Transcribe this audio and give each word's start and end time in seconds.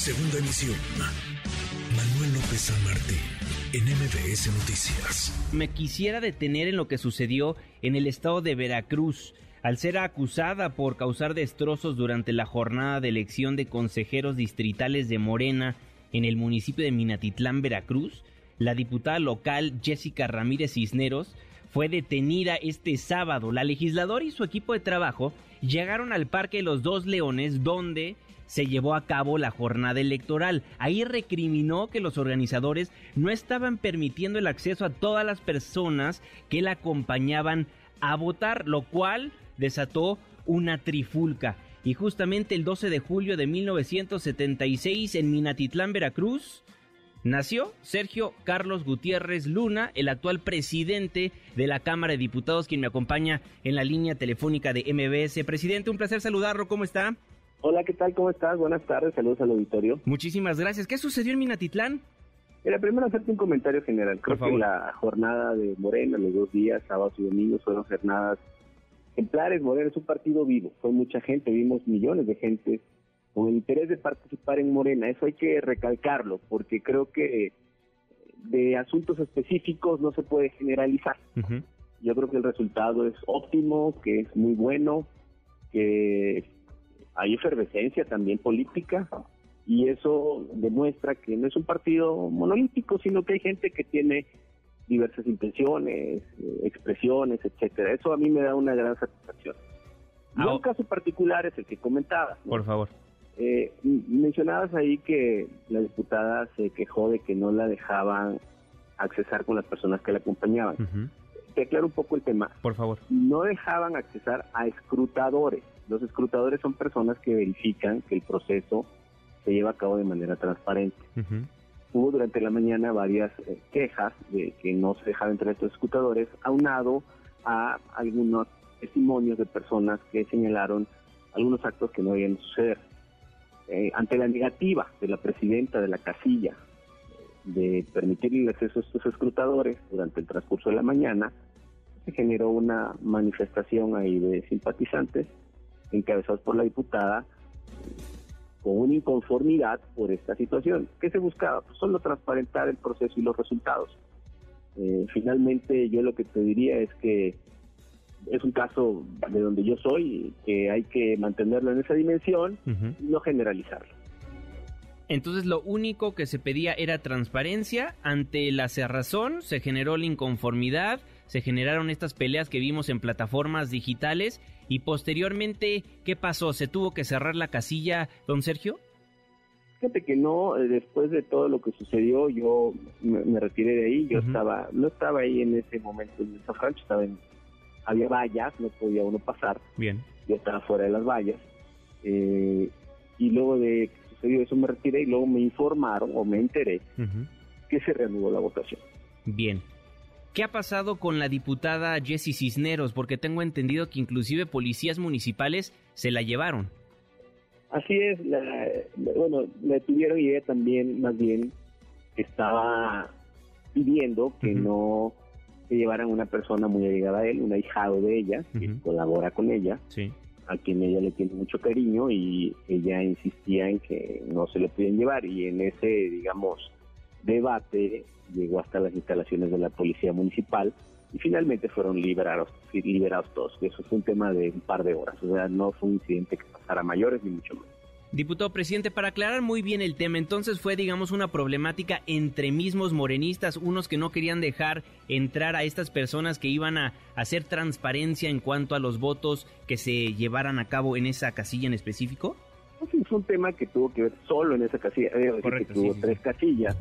Segunda 0.00 0.38
emisión. 0.38 0.76
Manuel 1.94 2.32
López 2.32 2.58
San 2.58 2.78
en 3.74 3.84
MBS 3.84 4.46
Noticias. 4.46 5.50
Me 5.52 5.68
quisiera 5.68 6.22
detener 6.22 6.68
en 6.68 6.76
lo 6.76 6.88
que 6.88 6.96
sucedió 6.96 7.54
en 7.82 7.96
el 7.96 8.06
estado 8.06 8.40
de 8.40 8.54
Veracruz. 8.54 9.34
Al 9.62 9.76
ser 9.76 9.98
acusada 9.98 10.70
por 10.70 10.96
causar 10.96 11.34
destrozos 11.34 11.98
durante 11.98 12.32
la 12.32 12.46
jornada 12.46 13.02
de 13.02 13.10
elección 13.10 13.56
de 13.56 13.66
consejeros 13.66 14.38
distritales 14.38 15.10
de 15.10 15.18
Morena 15.18 15.76
en 16.14 16.24
el 16.24 16.36
municipio 16.36 16.82
de 16.82 16.92
Minatitlán, 16.92 17.60
Veracruz, 17.60 18.24
la 18.58 18.74
diputada 18.74 19.18
local 19.18 19.80
Jessica 19.82 20.26
Ramírez 20.26 20.72
Cisneros 20.72 21.34
fue 21.74 21.90
detenida 21.90 22.54
este 22.54 22.96
sábado. 22.96 23.52
La 23.52 23.64
legisladora 23.64 24.24
y 24.24 24.30
su 24.30 24.44
equipo 24.44 24.72
de 24.72 24.80
trabajo 24.80 25.34
llegaron 25.60 26.14
al 26.14 26.26
Parque 26.26 26.62
Los 26.62 26.82
Dos 26.82 27.04
Leones, 27.04 27.62
donde 27.62 28.16
se 28.50 28.66
llevó 28.66 28.96
a 28.96 29.06
cabo 29.06 29.38
la 29.38 29.52
jornada 29.52 30.00
electoral. 30.00 30.64
Ahí 30.78 31.04
recriminó 31.04 31.88
que 31.88 32.00
los 32.00 32.18
organizadores 32.18 32.90
no 33.14 33.30
estaban 33.30 33.78
permitiendo 33.78 34.40
el 34.40 34.48
acceso 34.48 34.84
a 34.84 34.90
todas 34.90 35.24
las 35.24 35.40
personas 35.40 36.20
que 36.48 36.60
la 36.60 36.72
acompañaban 36.72 37.68
a 38.00 38.16
votar, 38.16 38.66
lo 38.66 38.82
cual 38.82 39.30
desató 39.56 40.18
una 40.46 40.78
trifulca. 40.78 41.58
Y 41.84 41.94
justamente 41.94 42.56
el 42.56 42.64
12 42.64 42.90
de 42.90 42.98
julio 42.98 43.36
de 43.36 43.46
1976 43.46 45.14
en 45.14 45.30
Minatitlán, 45.30 45.92
Veracruz, 45.92 46.64
nació 47.22 47.72
Sergio 47.82 48.34
Carlos 48.42 48.82
Gutiérrez 48.82 49.46
Luna, 49.46 49.92
el 49.94 50.08
actual 50.08 50.40
presidente 50.40 51.30
de 51.54 51.66
la 51.68 51.78
Cámara 51.78 52.14
de 52.14 52.18
Diputados, 52.18 52.66
quien 52.66 52.80
me 52.80 52.88
acompaña 52.88 53.42
en 53.62 53.76
la 53.76 53.84
línea 53.84 54.16
telefónica 54.16 54.72
de 54.72 54.92
MBS. 54.92 55.44
Presidente, 55.44 55.90
un 55.90 55.98
placer 55.98 56.20
saludarlo, 56.20 56.66
¿cómo 56.66 56.82
está? 56.82 57.16
Hola, 57.62 57.84
¿qué 57.84 57.92
tal? 57.92 58.14
¿Cómo 58.14 58.30
estás? 58.30 58.56
Buenas 58.56 58.82
tardes, 58.86 59.14
saludos 59.14 59.40
al 59.42 59.50
auditorio. 59.50 60.00
Muchísimas 60.06 60.58
gracias. 60.58 60.86
¿Qué 60.86 60.96
sucedió 60.96 61.34
en 61.34 61.38
Minatitlán? 61.38 62.00
Era 62.64 62.78
primero 62.78 63.06
hacerte 63.06 63.30
un 63.30 63.36
comentario 63.36 63.82
general. 63.82 64.18
Creo 64.20 64.38
que 64.38 64.56
la 64.56 64.92
jornada 64.94 65.54
de 65.54 65.74
Morena, 65.76 66.16
los 66.16 66.32
dos 66.32 66.52
días, 66.52 66.82
sábados 66.88 67.12
y 67.18 67.24
domingos, 67.24 67.62
fueron 67.62 67.84
jornadas 67.84 68.38
ejemplares. 69.12 69.60
Morena 69.60 69.90
es 69.90 69.96
un 69.96 70.04
partido 70.04 70.46
vivo, 70.46 70.72
fue 70.80 70.90
mucha 70.90 71.20
gente, 71.20 71.50
vimos 71.50 71.86
millones 71.86 72.26
de 72.26 72.34
gente 72.36 72.80
con 73.34 73.48
el 73.48 73.56
interés 73.56 73.88
de 73.90 73.98
participar 73.98 74.58
en 74.58 74.72
Morena. 74.72 75.10
Eso 75.10 75.26
hay 75.26 75.34
que 75.34 75.60
recalcarlo, 75.60 76.40
porque 76.48 76.82
creo 76.82 77.10
que 77.12 77.52
de 78.44 78.78
asuntos 78.78 79.18
específicos 79.18 80.00
no 80.00 80.12
se 80.12 80.22
puede 80.22 80.48
generalizar. 80.50 81.16
Yo 82.02 82.14
creo 82.14 82.30
que 82.30 82.38
el 82.38 82.42
resultado 82.42 83.06
es 83.06 83.14
óptimo, 83.26 84.00
que 84.02 84.20
es 84.20 84.34
muy 84.34 84.54
bueno, 84.54 85.06
que 85.72 86.44
hay 87.14 87.34
efervescencia 87.34 88.04
también 88.04 88.38
política 88.38 89.08
y 89.66 89.88
eso 89.88 90.46
demuestra 90.54 91.14
que 91.14 91.36
no 91.36 91.46
es 91.46 91.56
un 91.56 91.64
partido 91.64 92.28
monolítico, 92.30 92.98
sino 92.98 93.22
que 93.22 93.34
hay 93.34 93.40
gente 93.40 93.70
que 93.70 93.84
tiene 93.84 94.26
diversas 94.88 95.26
intenciones, 95.26 96.22
eh, 96.42 96.60
expresiones, 96.64 97.40
etcétera. 97.44 97.92
Eso 97.92 98.12
a 98.12 98.16
mí 98.16 98.28
me 98.28 98.42
da 98.42 98.54
una 98.54 98.74
gran 98.74 98.98
satisfacción. 98.98 99.54
un 100.36 100.58
caso 100.58 100.82
particular 100.84 101.46
es 101.46 101.56
el 101.56 101.66
que 101.66 101.76
comentabas. 101.76 102.38
Por 102.46 102.64
favor. 102.64 102.88
Eh, 103.38 103.72
mencionabas 103.82 104.74
ahí 104.74 104.98
que 104.98 105.46
la 105.68 105.80
diputada 105.80 106.48
se 106.56 106.70
quejó 106.70 107.08
de 107.08 107.20
que 107.20 107.34
no 107.34 107.52
la 107.52 107.68
dejaban 107.68 108.40
accesar 108.98 109.44
con 109.44 109.56
las 109.56 109.64
personas 109.64 110.00
que 110.02 110.12
la 110.12 110.18
acompañaban. 110.18 110.76
Te 111.54 111.62
aclaro 111.62 111.86
un 111.86 111.92
poco 111.92 112.16
el 112.16 112.22
tema. 112.22 112.50
Por 112.60 112.74
favor. 112.74 112.98
No 113.08 113.42
dejaban 113.42 113.96
accesar 113.96 114.46
a 114.52 114.66
escrutadores. 114.66 115.62
Los 115.90 116.02
escrutadores 116.02 116.60
son 116.60 116.74
personas 116.74 117.18
que 117.18 117.34
verifican 117.34 118.00
que 118.02 118.14
el 118.14 118.20
proceso 118.20 118.86
se 119.44 119.52
lleva 119.52 119.70
a 119.70 119.76
cabo 119.76 119.96
de 119.96 120.04
manera 120.04 120.36
transparente. 120.36 120.96
Hubo 121.92 122.12
durante 122.12 122.40
la 122.40 122.50
mañana 122.50 122.92
varias 122.92 123.32
eh, 123.40 123.58
quejas 123.72 124.12
de 124.28 124.52
que 124.62 124.72
no 124.72 124.94
se 124.94 125.06
dejaban 125.06 125.32
entrar 125.32 125.52
estos 125.52 125.72
escrutadores, 125.72 126.28
aunado 126.42 127.02
a 127.44 127.80
algunos 127.96 128.46
testimonios 128.78 129.36
de 129.36 129.46
personas 129.46 129.98
que 130.12 130.24
señalaron 130.26 130.86
algunos 131.34 131.64
actos 131.64 131.90
que 131.90 132.02
no 132.02 132.12
debían 132.12 132.38
suceder. 132.38 132.78
Eh, 133.66 133.90
ante 133.92 134.16
la 134.16 134.28
negativa 134.28 134.86
de 135.00 135.08
la 135.08 135.16
presidenta 135.16 135.80
de 135.80 135.88
la 135.88 135.98
casilla 135.98 136.54
de 137.42 137.84
permitir 137.92 138.32
el 138.36 138.48
acceso 138.48 138.78
a 138.78 138.82
estos 138.82 139.06
escrutadores 139.06 139.76
durante 139.90 140.20
el 140.20 140.26
transcurso 140.28 140.70
de 140.70 140.76
la 140.76 140.82
mañana, 140.82 141.32
se 142.04 142.12
generó 142.12 142.50
una 142.50 142.94
manifestación 143.02 143.96
ahí 143.96 144.20
de 144.20 144.42
simpatizantes 144.42 145.26
encabezados 145.92 146.40
por 146.40 146.56
la 146.56 146.64
diputada, 146.64 147.24
con 148.62 148.78
una 148.78 148.94
inconformidad 148.94 149.80
por 149.94 150.12
esta 150.12 150.34
situación. 150.34 150.88
¿Qué 151.00 151.10
se 151.10 151.18
buscaba? 151.18 151.62
Pues 151.62 151.78
solo 151.78 151.98
transparentar 151.98 152.68
el 152.68 152.76
proceso 152.76 153.14
y 153.16 153.22
los 153.22 153.36
resultados. 153.36 153.96
Eh, 154.76 155.06
finalmente, 155.12 155.88
yo 155.88 156.02
lo 156.02 156.14
que 156.14 156.24
te 156.24 156.40
diría 156.40 156.78
es 156.78 156.92
que 156.96 157.36
es 158.30 158.44
un 158.44 158.52
caso 158.52 159.02
de 159.30 159.40
donde 159.40 159.64
yo 159.64 159.76
soy, 159.76 160.32
que 160.44 160.70
hay 160.70 160.82
que 160.84 161.16
mantenerlo 161.16 161.72
en 161.72 161.80
esa 161.80 161.94
dimensión 161.94 162.58
y 162.66 163.04
no 163.04 163.20
generalizarlo. 163.20 164.00
Entonces 165.08 165.44
lo 165.44 165.60
único 165.62 166.14
que 166.14 166.26
se 166.26 166.38
pedía 166.38 166.72
era 166.72 166.98
transparencia. 166.98 167.96
Ante 168.02 168.52
la 168.52 168.68
cerrazón 168.68 169.42
se 169.42 169.58
generó 169.58 169.96
la 169.96 170.04
inconformidad, 170.04 171.00
se 171.30 171.42
generaron 171.42 171.90
estas 171.90 172.12
peleas 172.12 172.48
que 172.50 172.58
vimos 172.58 172.88
en 172.88 172.98
plataformas 172.98 173.70
digitales 173.70 174.40
y 174.68 174.80
posteriormente, 174.80 175.84
¿qué 176.04 176.16
pasó? 176.16 176.52
¿Se 176.52 176.66
tuvo 176.66 176.92
que 176.92 177.04
cerrar 177.04 177.36
la 177.36 177.46
casilla, 177.46 178.08
don 178.26 178.42
Sergio? 178.42 178.80
Fíjate 179.78 180.02
que 180.02 180.16
no, 180.16 180.56
eh, 180.56 180.66
después 180.66 181.12
de 181.12 181.22
todo 181.22 181.48
lo 181.48 181.60
que 181.60 181.70
sucedió, 181.70 182.28
yo 182.30 182.74
me, 183.00 183.38
retiré 183.38 183.76
de 183.76 183.86
ahí, 183.86 184.08
yo 184.08 184.18
estaba, 184.18 184.70
no 184.72 184.88
estaba 184.88 185.20
ahí 185.20 185.40
en 185.42 185.54
ese 185.54 185.78
momento 185.78 186.14
en 186.18 186.42
San 186.46 186.54
Francisco, 186.56 186.82
estaba 186.82 187.04
en, 187.04 187.16
había 187.84 188.08
vallas, 188.08 188.52
no 188.58 188.68
podía 188.70 189.04
uno 189.04 189.20
pasar. 189.20 189.60
Bien. 189.76 190.02
Yo 190.26 190.34
estaba 190.34 190.60
fuera 190.62 190.82
de 190.82 190.90
las 190.90 191.04
vallas. 191.04 191.38
Eh, 192.02 192.68
y 193.18 193.30
luego 193.30 193.56
de 193.56 193.88
que 193.88 194.14
sucedió 194.16 194.42
eso 194.42 194.56
me 194.56 194.66
retiré 194.66 195.02
y 195.02 195.06
luego 195.06 195.28
me 195.28 195.38
informaron 195.38 196.10
o 196.12 196.24
me 196.24 196.40
enteré 196.40 196.80
que 197.68 197.78
se 197.82 197.92
reanudó 197.92 198.32
la 198.32 198.40
votación. 198.40 198.80
Bien. 199.24 199.62
¿Qué 200.32 200.44
ha 200.44 200.48
pasado 200.48 200.96
con 200.96 201.18
la 201.18 201.28
diputada 201.28 202.00
Jessie 202.00 202.32
Cisneros? 202.32 202.92
Porque 202.92 203.16
tengo 203.16 203.42
entendido 203.42 203.90
que 203.90 203.98
inclusive 203.98 204.46
policías 204.46 204.98
municipales 204.98 205.72
se 205.94 206.12
la 206.12 206.22
llevaron. 206.22 206.70
Así 207.70 207.98
es, 207.98 208.18
bueno, 208.96 209.46
la 209.62 209.74
detuvieron 209.74 210.18
y 210.18 210.30
ella 210.30 210.40
también, 210.42 211.00
más 211.00 211.16
bien, 211.16 211.52
estaba 212.16 213.10
pidiendo 213.74 214.32
que 214.40 214.54
no 214.54 215.12
se 215.68 215.76
llevaran 215.76 216.08
una 216.08 216.26
persona 216.26 216.66
muy 216.66 216.86
allegada 216.86 217.20
a 217.20 217.26
él, 217.28 217.40
un 217.42 217.52
ahijado 217.52 218.00
de 218.00 218.18
ella, 218.18 218.44
que 218.58 218.74
colabora 218.82 219.30
con 219.30 219.50
ella, 219.50 219.78
a 220.48 220.56
quien 220.56 220.82
ella 220.82 221.00
le 221.00 221.12
tiene 221.12 221.32
mucho 221.34 221.60
cariño 221.60 222.10
y 222.10 222.56
ella 222.68 223.02
insistía 223.02 223.68
en 223.68 223.78
que 223.78 224.22
no 224.26 224.48
se 224.48 224.58
lo 224.58 224.68
pueden 224.68 224.98
llevar 224.98 225.24
y 225.24 225.46
en 225.46 225.60
ese, 225.60 225.86
digamos, 225.86 226.72
debate 227.22 228.04
llegó 228.34 228.60
hasta 228.60 228.80
las 228.80 228.94
instalaciones 228.94 229.50
de 229.50 229.58
la 229.58 229.70
policía 229.70 230.12
municipal 230.12 230.72
y 231.12 231.18
finalmente 231.18 231.68
fueron 231.68 232.00
liberados, 232.00 232.48
liberados 232.72 233.32
todos. 233.34 233.58
Eso 233.60 233.82
fue 233.84 233.98
un 233.98 234.02
tema 234.02 234.32
de 234.32 234.50
un 234.50 234.60
par 234.60 234.84
de 234.84 234.94
horas, 234.94 235.16
o 235.22 235.34
sea, 235.34 235.48
no 235.48 235.72
fue 235.72 235.88
un 235.88 235.94
incidente 235.96 236.36
que 236.36 236.44
pasara 236.44 236.80
a 236.80 236.84
mayores 236.84 237.22
ni 237.22 237.30
mucho 237.30 237.54
más. 237.54 237.64
Diputado 238.12 238.50
presidente, 238.50 238.90
para 238.90 239.08
aclarar 239.08 239.40
muy 239.40 239.62
bien 239.62 239.80
el 239.80 239.94
tema, 239.94 240.18
entonces 240.18 240.60
fue, 240.60 240.74
digamos, 240.74 241.12
una 241.12 241.28
problemática 241.28 242.02
entre 242.08 242.50
mismos 242.50 242.92
morenistas, 242.92 243.56
unos 243.56 243.86
que 243.86 243.98
no 243.98 244.10
querían 244.10 244.40
dejar 244.40 244.82
entrar 245.06 245.54
a 245.54 245.62
estas 245.62 245.92
personas 245.92 246.40
que 246.40 246.48
iban 246.48 246.76
a 246.76 246.92
hacer 247.14 247.44
transparencia 247.44 248.28
en 248.28 248.40
cuanto 248.40 248.74
a 248.74 248.80
los 248.80 248.98
votos 248.98 249.46
que 249.68 249.76
se 249.76 250.14
llevaran 250.14 250.58
a 250.58 250.64
cabo 250.64 250.96
en 250.96 251.06
esa 251.06 251.30
casilla 251.30 251.68
en 251.68 251.74
específico. 251.74 252.34
fue 252.80 253.18
un 253.18 253.22
tema 253.22 253.52
que 253.52 253.68
tuvo 253.68 253.92
que 253.94 254.02
ver 254.02 254.12
solo 254.26 254.56
en 254.56 254.62
esa 254.62 254.78
casilla, 254.80 255.10
Correcto, 255.40 255.68
que 255.68 255.74
tuvo 255.74 255.94
tres 256.00 256.18
casillas 256.18 256.76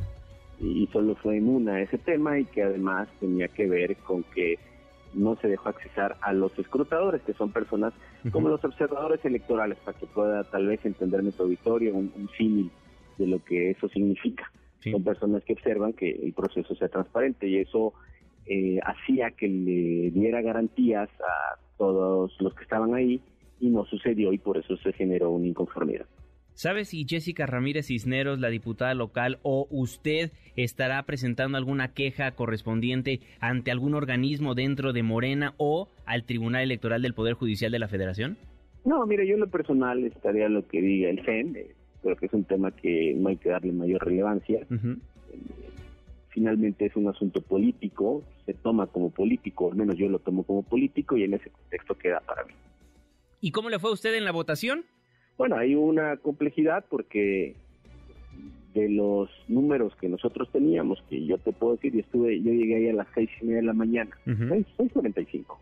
y 0.60 0.88
solo 0.92 1.16
fue 1.16 1.38
en 1.38 1.48
una 1.48 1.82
ese 1.82 1.98
tema 1.98 2.40
y 2.40 2.46
que 2.46 2.64
además 2.64 3.08
tenía 3.20 3.48
que 3.48 3.68
ver 3.68 3.96
con 3.98 4.24
que 4.24 4.58
no 5.14 5.36
se 5.38 5.48
dejó 5.48 5.70
accesar 5.70 6.18
a 6.22 6.34
los 6.34 6.58
escrutadores, 6.60 7.22
que 7.24 7.34
son 7.34 7.52
personas 7.52 7.94
como 8.32 8.50
los 8.50 8.64
observadores 8.64 9.24
electorales, 9.26 9.78
para 9.84 9.98
que 9.98 10.06
pueda 10.06 10.44
tal 10.44 10.68
vez 10.68 10.86
entender 10.86 11.24
nuestro 11.24 11.46
auditorio 11.46 11.96
un, 11.96 12.12
un 12.16 12.30
símil 12.38 12.70
de 13.18 13.28
lo 13.28 13.44
que 13.44 13.72
eso 13.72 13.88
significa. 13.90 14.52
Son 14.84 15.04
personas 15.04 15.44
que 15.44 15.54
observan 15.54 15.94
que 15.94 16.10
el 16.10 16.34
proceso 16.34 16.74
sea 16.76 16.88
transparente 16.88 17.48
y 17.48 17.58
eso 17.58 17.94
eh, 18.46 18.80
hacía 18.84 19.32
que 19.32 19.48
le 19.48 20.10
diera 20.12 20.42
garantías 20.42 21.10
a 21.20 21.60
todos 21.78 22.36
los 22.40 22.54
que 22.56 22.64
estaban 22.64 22.94
ahí 22.94 23.22
y 23.60 23.70
no 23.70 23.86
sucedió 23.86 24.32
y 24.32 24.38
por 24.38 24.58
eso 24.58 24.78
se 24.78 24.94
generó 24.94 25.32
una 25.32 25.48
inconformidad. 25.48 26.06
¿Sabe 26.60 26.84
si 26.84 27.06
Jessica 27.08 27.46
Ramírez 27.46 27.86
Cisneros, 27.86 28.38
la 28.42 28.50
diputada 28.50 28.94
local, 28.94 29.40
o 29.44 29.66
usted 29.72 30.34
estará 30.58 31.02
presentando 31.04 31.58
alguna 31.58 31.94
queja 31.94 32.32
correspondiente 32.32 33.22
ante 33.40 33.72
algún 33.72 33.96
organismo 33.96 34.56
dentro 34.56 34.92
de 34.92 35.02
Morena 35.02 35.54
o 35.56 35.88
al 36.06 36.26
Tribunal 36.26 36.64
Electoral 36.64 37.02
del 37.02 37.14
Poder 37.14 37.36
Judicial 37.36 37.72
de 37.72 37.80
la 37.80 37.88
Federación? 37.88 38.38
No, 38.84 39.06
mire, 39.06 39.26
yo 39.26 39.36
en 39.36 39.40
lo 39.40 39.48
personal 39.48 40.04
estaría 40.04 40.50
lo 40.50 40.68
que 40.68 40.82
diga 40.82 41.10
el 41.10 41.24
CEN. 41.24 41.56
creo 42.04 42.18
que 42.18 42.26
es 42.26 42.34
un 42.34 42.44
tema 42.44 42.72
que 42.72 43.14
no 43.16 43.30
hay 43.30 43.38
que 43.38 43.48
darle 43.48 43.72
mayor 43.72 44.04
relevancia. 44.04 44.68
Finalmente 46.28 46.88
es 46.88 46.96
un 46.98 47.08
asunto 47.08 47.40
político, 47.40 48.26
se 48.46 48.54
toma 48.54 48.88
como 48.88 49.12
político, 49.12 49.72
al 49.72 49.78
menos 49.78 49.96
yo 49.96 50.10
lo 50.10 50.20
tomo 50.20 50.44
como 50.44 50.64
político 50.64 51.16
y 51.16 51.24
en 51.24 51.36
ese 51.36 51.52
contexto 51.52 51.98
queda 51.98 52.20
para 52.20 52.44
mí. 52.44 52.52
¿Y 53.40 53.52
cómo 53.52 53.70
le 53.70 53.80
fue 53.80 53.92
a 53.92 53.94
usted 53.94 54.14
en 54.14 54.26
la 54.26 54.34
votación? 54.34 54.84
Bueno, 55.40 55.56
hay 55.56 55.74
una 55.74 56.18
complejidad 56.18 56.84
porque 56.90 57.56
de 58.74 58.90
los 58.90 59.30
números 59.48 59.96
que 59.96 60.10
nosotros 60.10 60.50
teníamos, 60.52 61.02
que 61.10 61.26
yo 61.26 61.38
te 61.38 61.54
puedo 61.54 61.76
decir, 61.76 61.94
yo 61.94 62.02
estuve, 62.02 62.42
yo 62.42 62.52
llegué 62.52 62.76
ahí 62.76 62.90
a 62.90 62.94
las 62.94 63.08
seis 63.16 63.30
y 63.42 63.46
media 63.46 63.62
de 63.62 63.68
la 63.68 63.74
mañana, 63.74 64.12
seis, 64.26 64.66
cuarenta 64.92 65.22
y 65.22 65.26
cinco, 65.28 65.58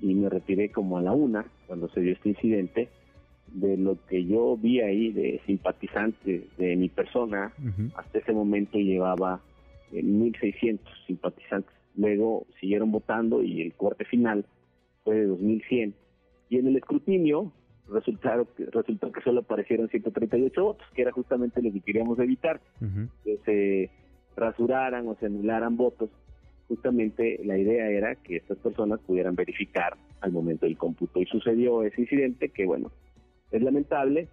y 0.00 0.12
me 0.12 0.28
retiré 0.28 0.72
como 0.72 0.98
a 0.98 1.02
la 1.02 1.12
una 1.12 1.46
cuando 1.68 1.88
se 1.90 2.00
dio 2.00 2.14
este 2.14 2.30
incidente. 2.30 2.88
De 3.46 3.76
lo 3.76 3.96
que 4.08 4.24
yo 4.24 4.56
vi 4.56 4.80
ahí 4.80 5.12
de 5.12 5.40
simpatizantes 5.46 6.42
de 6.56 6.74
mi 6.74 6.88
persona, 6.88 7.52
hasta 7.94 8.18
ese 8.18 8.32
momento 8.32 8.76
llevaba 8.76 9.40
eh, 9.92 10.02
1.600 10.02 10.80
simpatizantes. 11.06 11.72
Luego 11.94 12.44
siguieron 12.58 12.90
votando 12.90 13.44
y 13.44 13.62
el 13.62 13.72
corte 13.74 14.04
final 14.04 14.44
fue 15.04 15.14
de 15.14 15.28
2.100. 15.28 15.92
Y 16.50 16.58
en 16.58 16.66
el 16.66 16.76
escrutinio 16.76 17.52
resultaron, 17.90 18.48
resultó 18.72 19.12
que 19.12 19.20
solo 19.22 19.40
aparecieron 19.40 19.88
138 19.88 20.62
votos, 20.62 20.86
que 20.94 21.02
era 21.02 21.12
justamente 21.12 21.62
lo 21.62 21.72
que 21.72 21.80
queríamos 21.80 22.18
evitar, 22.18 22.60
que 23.24 23.38
se 23.44 23.90
rasuraran 24.36 25.06
o 25.08 25.16
se 25.16 25.26
anularan 25.26 25.76
votos. 25.76 26.10
Justamente 26.68 27.40
la 27.44 27.56
idea 27.56 27.88
era 27.90 28.16
que 28.16 28.36
estas 28.36 28.58
personas 28.58 29.00
pudieran 29.00 29.36
verificar 29.36 29.96
al 30.20 30.32
momento 30.32 30.66
del 30.66 30.76
cómputo. 30.76 31.20
Y 31.20 31.26
sucedió 31.26 31.82
ese 31.84 32.00
incidente 32.00 32.48
que, 32.48 32.66
bueno, 32.66 32.90
es 33.52 33.62
lamentable, 33.62 34.28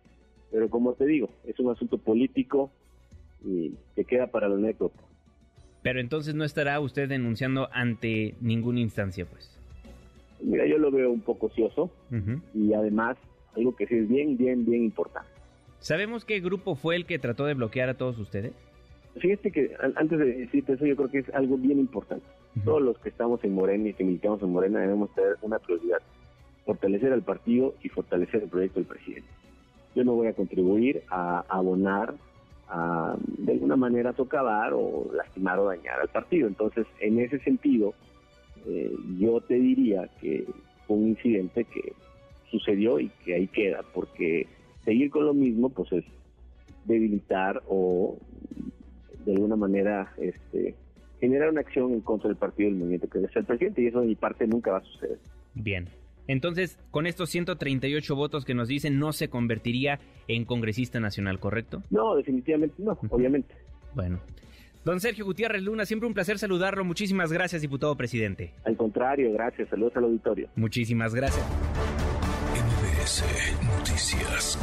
pero 0.52 0.70
como 0.70 0.94
te 0.94 1.06
digo, 1.06 1.30
es 1.46 1.60
un 1.60 1.72
asunto 1.72 1.98
político 2.00 2.72
y 3.46 3.74
que 3.96 4.06
queda 4.06 4.28
para 4.28 4.50
la 4.50 4.56
anécdota. 4.56 5.00
Pero 5.84 6.00
entonces 6.00 6.34
no 6.34 6.44
estará 6.44 6.80
usted 6.80 7.10
denunciando 7.10 7.70
ante 7.72 8.36
ninguna 8.42 8.80
instancia, 8.80 9.26
pues. 9.26 9.50
Mira, 10.42 10.66
yo 10.66 10.78
lo 10.78 10.92
veo 10.92 11.12
un 11.12 11.22
poco 11.22 11.48
ocioso 11.48 11.92
y 12.54 12.74
además 12.74 13.18
algo 13.56 13.76
que 13.76 13.88
sí 13.88 13.96
es 13.96 14.08
bien, 14.08 14.38
bien, 14.38 14.66
bien 14.66 14.84
importante. 14.84 15.30
¿Sabemos 15.80 16.24
qué 16.26 16.40
grupo 16.40 16.76
fue 16.76 16.96
el 16.96 17.06
que 17.06 17.20
trató 17.20 17.46
de 17.46 17.54
bloquear 17.56 17.90
a 17.90 17.96
todos 17.96 18.18
ustedes? 18.18 18.54
Fíjate 19.18 19.52
que 19.52 19.76
antes 19.96 20.18
de 20.18 20.26
decirte 20.26 20.74
eso, 20.74 20.86
yo 20.86 20.96
creo 20.96 21.10
que 21.10 21.20
es 21.20 21.30
algo 21.34 21.58
bien 21.58 21.80
importante. 21.80 22.26
Todos 22.64 22.82
los 22.82 22.98
que 23.00 23.10
estamos 23.10 23.44
en 23.44 23.54
Morena 23.54 23.90
y 23.90 23.94
que 23.94 24.04
militamos 24.04 24.42
en 24.42 24.52
Morena 24.52 24.80
debemos 24.80 25.14
tener 25.14 25.38
una 25.42 25.60
prioridad, 25.60 26.00
fortalecer 26.66 27.14
al 27.14 27.22
partido 27.22 27.76
y 27.84 27.90
fortalecer 27.90 28.44
el 28.44 28.50
proyecto 28.50 28.80
del 28.80 28.88
presidente. 28.88 29.28
Yo 29.96 30.04
no 30.04 30.14
voy 30.14 30.28
a 30.28 30.34
contribuir 30.34 31.04
a 31.10 31.44
abonar, 31.50 32.16
a, 32.70 33.16
de 33.38 33.52
alguna 33.52 33.76
manera 33.76 34.14
socavar 34.14 34.74
o 34.74 35.12
lastimar 35.14 35.60
o 35.60 35.66
dañar 35.66 36.00
al 36.00 36.10
partido. 36.10 36.48
Entonces, 36.48 36.88
en 37.00 37.20
ese 37.20 37.40
sentido, 37.40 37.94
eh, 38.66 38.96
yo 39.20 39.42
te 39.42 39.56
diría 39.56 40.10
que 40.22 40.46
fue 40.88 40.98
un 40.98 41.10
incidente 41.10 41.66
que 41.66 41.94
sucedió 42.54 43.00
y 43.00 43.10
que 43.26 43.34
ahí 43.34 43.48
queda, 43.48 43.82
porque 43.94 44.48
seguir 44.86 45.10
con 45.10 45.26
lo 45.26 45.34
mismo 45.34 45.70
pues 45.70 45.92
es 45.92 46.06
debilitar 46.86 47.64
o 47.68 48.18
de 49.26 49.34
alguna 49.34 49.56
manera 49.56 50.14
este 50.18 50.76
generar 51.20 51.50
una 51.50 51.62
acción 51.62 51.94
en 51.94 52.02
contra 52.02 52.28
del 52.28 52.38
partido 52.38 52.70
del 52.70 52.78
movimiento 52.78 53.08
que 53.08 53.20
es 53.20 53.36
el 53.36 53.46
presidente 53.46 53.82
y 53.82 53.88
eso 53.88 54.02
de 54.02 54.08
mi 54.08 54.16
parte 54.16 54.46
nunca 54.46 54.72
va 54.72 54.78
a 54.80 54.84
suceder. 54.84 55.20
Bien. 55.54 55.88
Entonces, 56.28 56.80
con 56.92 57.08
estos 57.08 57.30
138 57.32 58.16
votos 58.16 58.46
que 58.46 58.54
nos 58.54 58.68
dicen, 58.68 59.00
no 59.00 59.12
se 59.12 59.30
convertiría 59.30 60.00
en 60.28 60.46
congresista 60.46 61.00
nacional, 61.00 61.40
¿correcto? 61.40 61.82
No, 61.90 62.16
definitivamente 62.16 62.76
no, 62.78 62.98
obviamente. 63.10 63.54
Bueno. 63.94 64.20
Don 64.86 65.00
Sergio 65.00 65.24
Gutiérrez 65.24 65.64
Luna, 65.64 65.86
siempre 65.86 66.08
un 66.08 66.14
placer 66.14 66.38
saludarlo. 66.38 66.84
Muchísimas 66.84 67.32
gracias, 67.32 67.62
diputado 67.62 67.96
presidente. 67.96 68.52
Al 68.66 68.76
contrario, 68.76 69.32
gracias. 69.32 69.70
Saludos 69.70 69.96
al 69.96 70.06
auditorio. 70.06 70.50
Muchísimas 70.56 71.16
gracias. 71.16 72.03
MBS 73.04 73.58
Noticias. 73.64 74.58